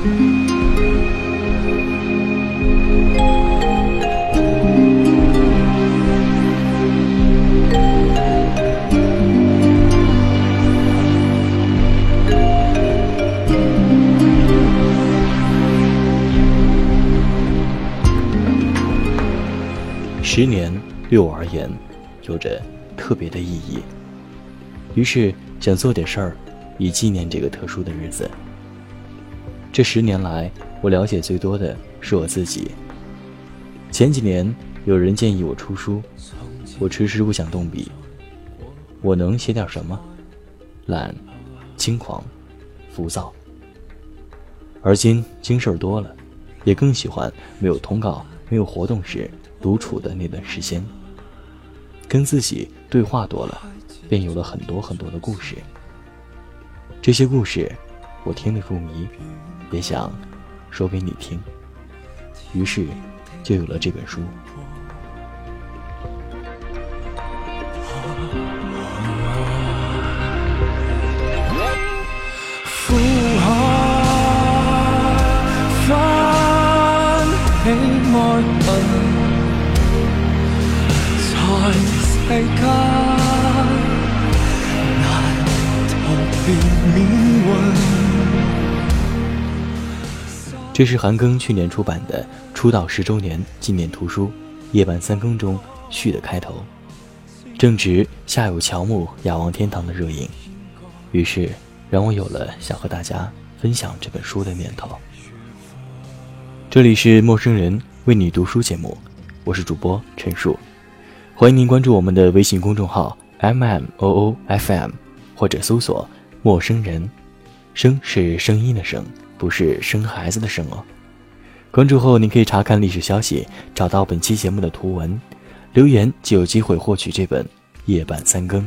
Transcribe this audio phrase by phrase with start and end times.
[0.00, 0.06] 十
[20.46, 20.72] 年
[21.10, 21.70] 对我而言，
[22.22, 22.58] 有着
[22.96, 23.80] 特别的意义。
[24.94, 26.34] 于是想做点事儿，
[26.78, 28.26] 以纪念这个特殊的日子。
[29.72, 30.50] 这十年来，
[30.82, 32.72] 我了解最多的是我自己。
[33.92, 34.52] 前几年
[34.84, 36.02] 有人建议我出书，
[36.80, 37.90] 我迟迟不想动笔。
[39.00, 39.98] 我能写点什么？
[40.86, 41.14] 懒、
[41.76, 42.22] 轻狂、
[42.90, 43.32] 浮躁。
[44.82, 46.14] 而今经事儿多了，
[46.64, 49.30] 也更喜欢没有通告、没有活动时。
[49.60, 50.82] 独处的那段时间，
[52.08, 53.60] 跟自己对话多了，
[54.08, 55.54] 便有了很多很多的故事。
[57.02, 57.70] 这些故事，
[58.24, 59.08] 我听得入迷，
[59.70, 60.12] 也想
[60.70, 61.40] 说给你听。
[62.52, 62.86] 于是，
[63.42, 64.20] 就有了这本书。
[90.80, 94.28] 这是韩庚去年出版的出道十周年纪念图书
[94.72, 95.58] 《夜半三更》中
[95.90, 96.64] 序的开头，
[97.58, 100.26] 正值夏有乔木雅望天堂的热映，
[101.12, 101.50] 于是
[101.90, 104.88] 让我有了想和大家分享这本书的念头。
[106.70, 108.96] 这里是陌生人为你读书节目，
[109.44, 110.58] 我是主播陈树，
[111.34, 114.90] 欢迎您关注我们的微信公众号 m m o o f m，
[115.34, 116.08] 或者搜索
[116.40, 117.06] “陌生人”，
[117.74, 119.04] 声是声音的声。
[119.40, 120.84] 不是生孩子的生哦。
[121.70, 125.18] 关注后，你可以查看历史消息，找到本期节目的图文，
[125.72, 127.42] 留言就有机会获取这本
[127.86, 128.60] 《夜半三更》。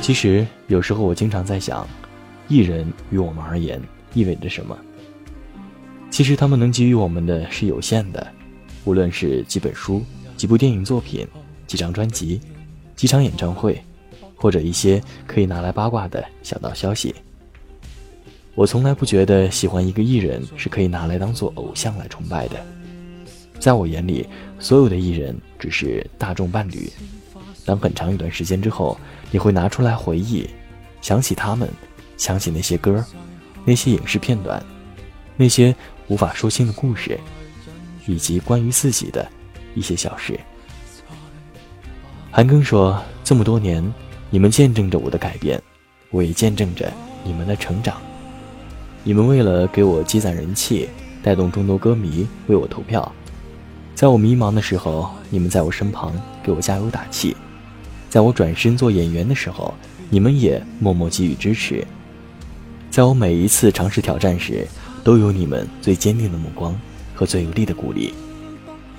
[0.00, 1.86] 其实，有时候我经常在想，
[2.48, 3.78] 艺人于我们而言
[4.14, 4.74] 意味着什么？
[6.10, 8.26] 其实，他们能给予我们的是有限的，
[8.86, 10.02] 无论是几本书、
[10.38, 11.28] 几部电影作品、
[11.66, 12.40] 几张专辑。
[13.00, 13.82] 几场演唱会，
[14.36, 17.14] 或者一些可以拿来八卦的小道消息。
[18.54, 22.62] 我从来不觉得喜欢一个艺人是可以拿来当做偶像来崇拜的。
[23.58, 24.28] 在我眼里，
[24.58, 26.92] 所有的艺人只是大众伴侣。
[27.64, 29.00] 当很长一段时间之后，
[29.30, 30.46] 你会拿出来回忆，
[31.00, 31.66] 想起他们，
[32.18, 33.02] 想起那些歌，
[33.64, 34.62] 那些影视片段，
[35.38, 35.74] 那些
[36.08, 37.18] 无法说清的故事，
[38.06, 39.26] 以及关于自己的
[39.74, 40.38] 一些小事。
[42.32, 43.82] 韩庚说：“这么多年，
[44.30, 45.60] 你们见证着我的改变，
[46.10, 46.88] 我也见证着
[47.24, 48.00] 你们的成长。
[49.02, 50.88] 你们为了给我积攒人气，
[51.24, 53.02] 带动众多歌迷为我投票；
[53.96, 57.34] 在我迷茫的时候，你们在我身旁给我加油打气；
[58.08, 59.74] 在我转身做演员的时候，
[60.08, 61.84] 你们也默默给予支持；
[62.92, 64.64] 在我每一次尝试挑战时，
[65.02, 66.78] 都有你们最坚定的目光
[67.12, 68.14] 和最有力的鼓励；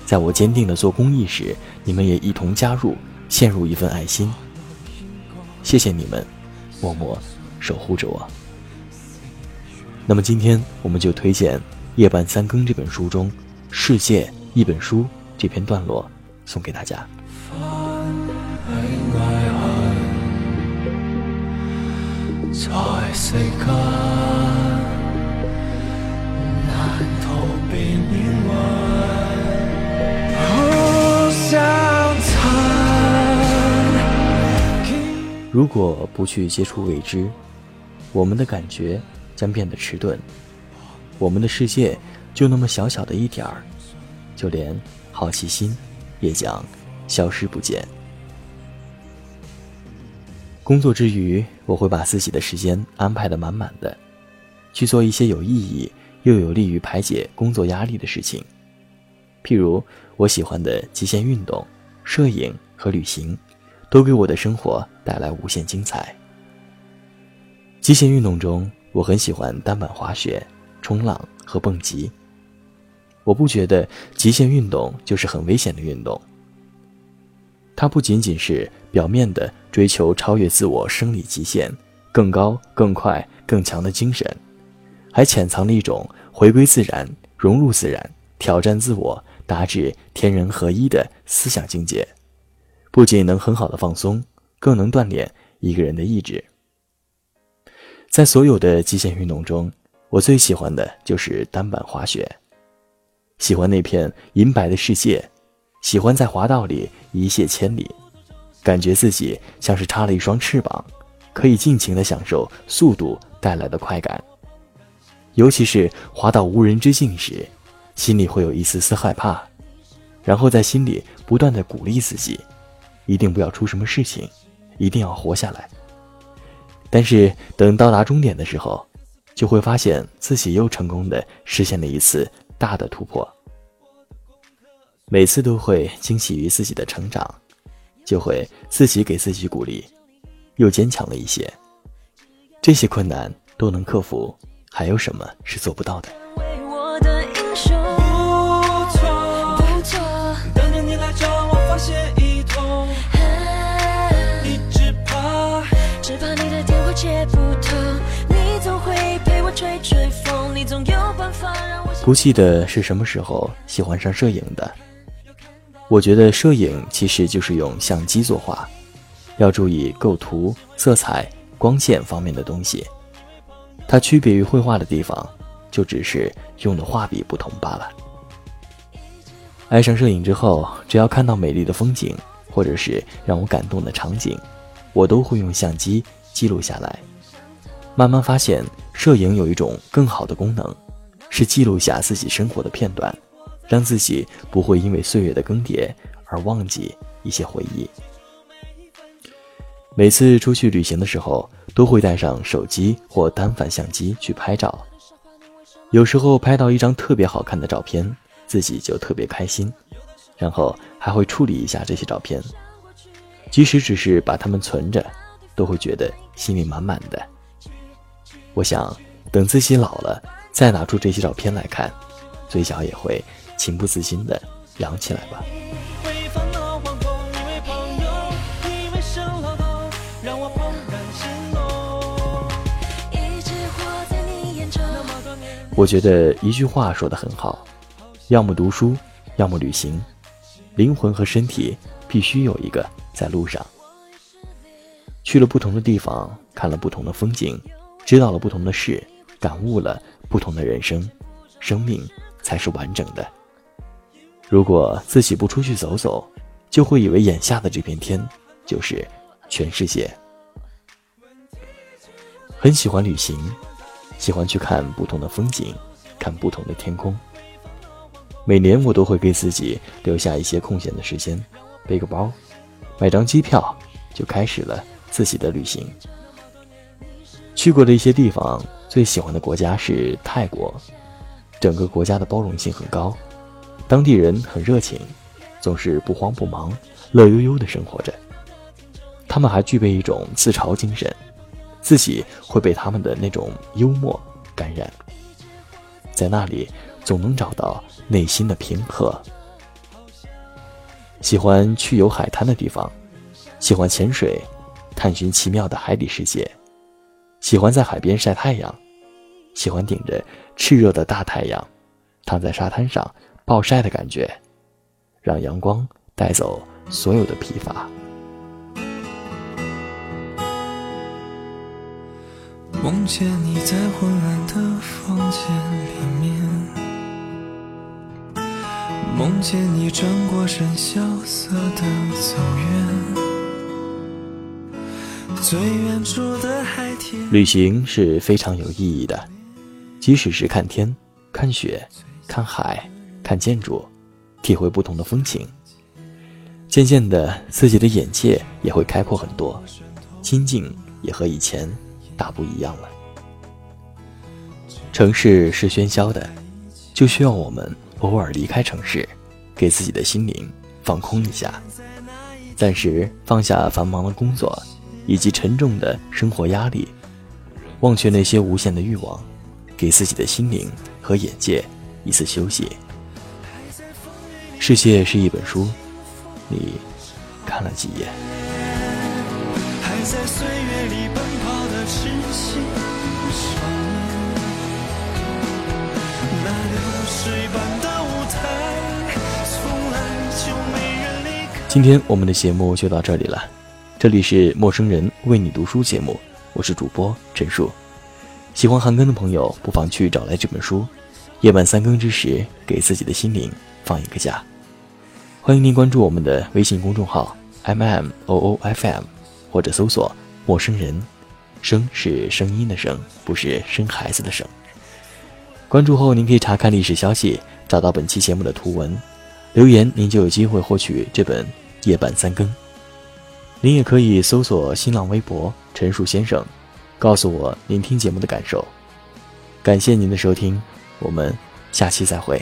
[0.04, 2.94] 在我坚定的做公益时，你们也一同加入。”
[3.32, 4.30] 陷入一份爱心，
[5.62, 6.22] 谢谢你们，
[6.82, 7.18] 默默
[7.60, 8.28] 守护着我。
[10.04, 11.58] 那么今天我们就推荐
[11.96, 13.30] 《夜半三更》这本书中
[13.70, 15.00] 《世界一本书》
[15.38, 16.06] 这篇段落，
[16.44, 17.06] 送给大家。
[22.52, 22.68] 在
[23.14, 24.11] 世界
[35.52, 37.28] 如果不去接触未知，
[38.10, 38.98] 我们的感觉
[39.36, 40.18] 将变得迟钝，
[41.18, 41.96] 我们的世界
[42.32, 43.62] 就那么小小的一点儿，
[44.34, 44.74] 就连
[45.12, 45.76] 好奇心
[46.20, 46.64] 也将
[47.06, 47.86] 消失不见。
[50.64, 53.94] 工作之余，我会把自己的时间安排的满满的，
[54.72, 58.42] 去做一些有意义又有利于排解工作压力的事情，
[59.44, 59.84] 譬如
[60.16, 61.62] 我喜欢的极限运动、
[62.04, 63.36] 摄影和旅行。
[63.90, 66.14] 都给我的生活带来无限精彩。
[67.80, 70.44] 极限运动中，我很喜欢单板滑雪、
[70.80, 72.10] 冲浪和蹦极。
[73.24, 76.20] 我不觉得极限运动就是很危险的运动。
[77.74, 81.72] 它不仅仅是表面的追求超越自我生理极限、
[82.12, 84.26] 更高、更快、更强的精神，
[85.12, 92.06] 还潜藏了一种回归自然、融入自然、挑战自我、达至天人合一的思想境界。
[92.90, 94.22] 不仅能很好的放松，
[94.62, 95.28] 更能锻炼
[95.58, 96.42] 一个人的意志。
[98.08, 99.68] 在所有的极限运动中，
[100.08, 102.24] 我最喜欢的就是单板滑雪。
[103.38, 105.28] 喜欢那片银白的世界，
[105.80, 107.90] 喜欢在滑道里一泻千里，
[108.62, 110.84] 感觉自己像是插了一双翅膀，
[111.32, 114.22] 可以尽情的享受速度带来的快感。
[115.34, 117.44] 尤其是滑到无人之境时，
[117.96, 119.42] 心里会有一丝丝害怕，
[120.22, 122.38] 然后在心里不断的鼓励自己，
[123.06, 124.28] 一定不要出什么事情，
[124.78, 125.68] 一定要活下来。
[126.90, 128.86] 但是等到达终点的时候，
[129.34, 133.26] 就会发现自己又成功的实现了一次大的突破。
[135.06, 137.22] 每次都会惊喜于自己的成长，
[138.04, 139.84] 就会自己给自己鼓励，
[140.56, 141.52] 又坚强了一些。
[142.60, 144.34] 这些困难都能克服。
[144.74, 146.08] 还有什么是做不到的？
[162.02, 164.68] 不记得是什么时候喜欢上摄影的。
[165.88, 168.68] 我觉得摄影其实就是用相机作画，
[169.36, 172.84] 要注意构图、色彩、光线方面的东西。
[173.86, 175.24] 它区别于绘画的地方，
[175.70, 176.32] 就只是
[176.62, 177.88] 用的画笔不同罢了。
[179.68, 182.16] 爱上摄影之后，只要看到美丽的风景，
[182.50, 184.36] 或者是让我感动的场景，
[184.92, 186.02] 我都会用相机
[186.32, 186.98] 记录下来。
[187.94, 190.74] 慢慢发现，摄影有一种更好的功能，
[191.32, 193.10] 是记录下自己生活的片段，
[193.66, 195.90] 让自己不会因为岁月的更迭
[196.26, 197.88] 而忘记一些回忆。
[199.96, 204.78] 每次出去旅行的时候，都会带上手机或单反相机去拍照。
[205.90, 208.14] 有时候拍到一张特别好看的照片，
[208.46, 209.72] 自己就特别开心，
[210.36, 212.42] 然后还会处理一下这些照片。
[213.50, 215.02] 即使只是把它们存着，
[215.54, 217.26] 都会觉得心里满满的。
[218.52, 218.94] 我想，
[219.30, 221.92] 等自己老了，再拿出这些照片来看，
[222.48, 223.24] 嘴角也会
[223.56, 224.40] 情不自禁地
[224.78, 225.42] 扬起来吧。
[235.74, 237.64] 我觉得一句话说得很好：
[238.28, 238.94] 要么读书，
[239.36, 240.00] 要么旅行。
[240.74, 241.76] 灵魂和身体
[242.06, 243.64] 必须有一个在路上。
[245.24, 247.60] 去了不同的地方，看了不同的风景，
[248.04, 249.02] 知道了不同的事，
[249.42, 251.10] 感悟了不同的人生，
[251.58, 252.08] 生命
[252.42, 253.26] 才是完整的。
[254.48, 256.24] 如果自己不出去走走，
[256.70, 258.24] 就会以为眼下的这片天
[258.64, 259.04] 就是
[259.48, 260.08] 全世界。
[262.56, 263.36] 很喜欢旅行。
[264.18, 265.74] 喜欢去看不同的风景，
[266.16, 267.12] 看不同的天空。
[268.44, 271.44] 每年我都会给自己留下一些空闲的时间，
[271.88, 272.30] 背个包，
[273.00, 273.76] 买张机票，
[274.14, 274.80] 就开始了
[275.10, 275.92] 自己的旅行。
[277.56, 280.70] 去过的一些地方，最喜欢的国家是泰国，
[281.58, 283.16] 整个国家的包容性很高，
[283.88, 285.00] 当地人很热情，
[285.62, 286.70] 总是不慌不忙，
[287.10, 288.12] 乐悠悠的生活着。
[289.26, 291.10] 他们还具备一种自嘲精神。
[291.80, 294.20] 自己会被他们的那种幽默
[294.54, 294.92] 感染，
[296.12, 296.68] 在那里
[297.02, 299.18] 总能找到内心的平和。
[301.22, 302.92] 喜欢去有海滩的地方，
[303.58, 304.38] 喜欢潜水，
[304.94, 306.46] 探寻奇妙的海底世界，
[307.40, 308.72] 喜欢在海边晒太阳，
[309.54, 310.24] 喜欢顶着
[310.56, 311.68] 炽热的大太阳，
[312.24, 314.30] 躺在沙滩上暴晒的感觉，
[315.20, 317.86] 让阳光带走所有的疲乏。
[322.82, 325.40] 梦见你在昏暗的房间
[325.84, 325.88] 里
[326.20, 326.32] 面，
[329.16, 331.82] 梦见你转过身萧瑟的
[332.20, 332.66] 走远。
[335.40, 337.30] 最远处的海天。
[337.30, 339.28] 旅行是非常有意义的，
[340.02, 340.92] 即使是看天、
[341.30, 341.80] 看雪、
[342.26, 342.90] 看海、
[343.22, 343.86] 看建筑，
[344.42, 345.46] 体会不同的风情。
[346.68, 349.62] 渐渐的，自己的眼界也会开阔很多，
[350.20, 351.70] 心境也和以前。
[352.16, 352.88] 大不一样了。
[354.92, 356.28] 城市是喧嚣的，
[356.92, 359.08] 就需要我们偶尔离开城市，
[359.54, 361.62] 给自己的心灵放空一下，
[362.56, 364.60] 暂时放下繁忙的工作
[365.06, 366.88] 以及沉重的生活压力，
[367.80, 369.20] 忘却那些无限的欲望，
[369.82, 370.70] 给自己的心灵
[371.00, 371.64] 和眼界
[372.04, 372.70] 一次休息。
[374.60, 375.68] 世界是一本书，
[376.48, 376.74] 你
[377.44, 378.06] 看了几页？
[379.82, 382.62] 还在岁月里奔跑的痴心，
[386.44, 388.38] 那流水般的舞台，
[389.50, 389.58] 从
[389.90, 389.98] 来
[390.30, 391.58] 就没人离开。
[391.68, 393.50] 今天我们的节目就到这里了。
[393.98, 396.20] 这里是陌生人为你读书节目，
[396.52, 397.68] 我是主播陈述。
[398.54, 400.86] 喜欢韩庚的朋友，不妨去找来这本书。
[401.40, 403.50] 夜半三更之时，给自己的心灵
[403.84, 404.42] 放一个假。
[405.40, 409.02] 欢迎您关注我们的微信公众号 m m o o f m，
[409.50, 410.14] 或者搜索
[410.46, 411.02] “陌生人”，
[411.62, 414.46] 声是声音的声，不是生孩子的生。
[415.66, 418.96] 关注后，您可以查看历史消息，找到本期节目的图文，
[419.54, 421.44] 留言您就有机会获取这本
[421.84, 422.46] 《夜半三更》。
[423.62, 426.44] 您也可以搜索新浪微博“陈述先生”，
[427.02, 428.64] 告诉我您听节目的感受。
[429.60, 430.62] 感谢您的收听。
[431.00, 431.36] 我们
[431.72, 432.40] 下期再会。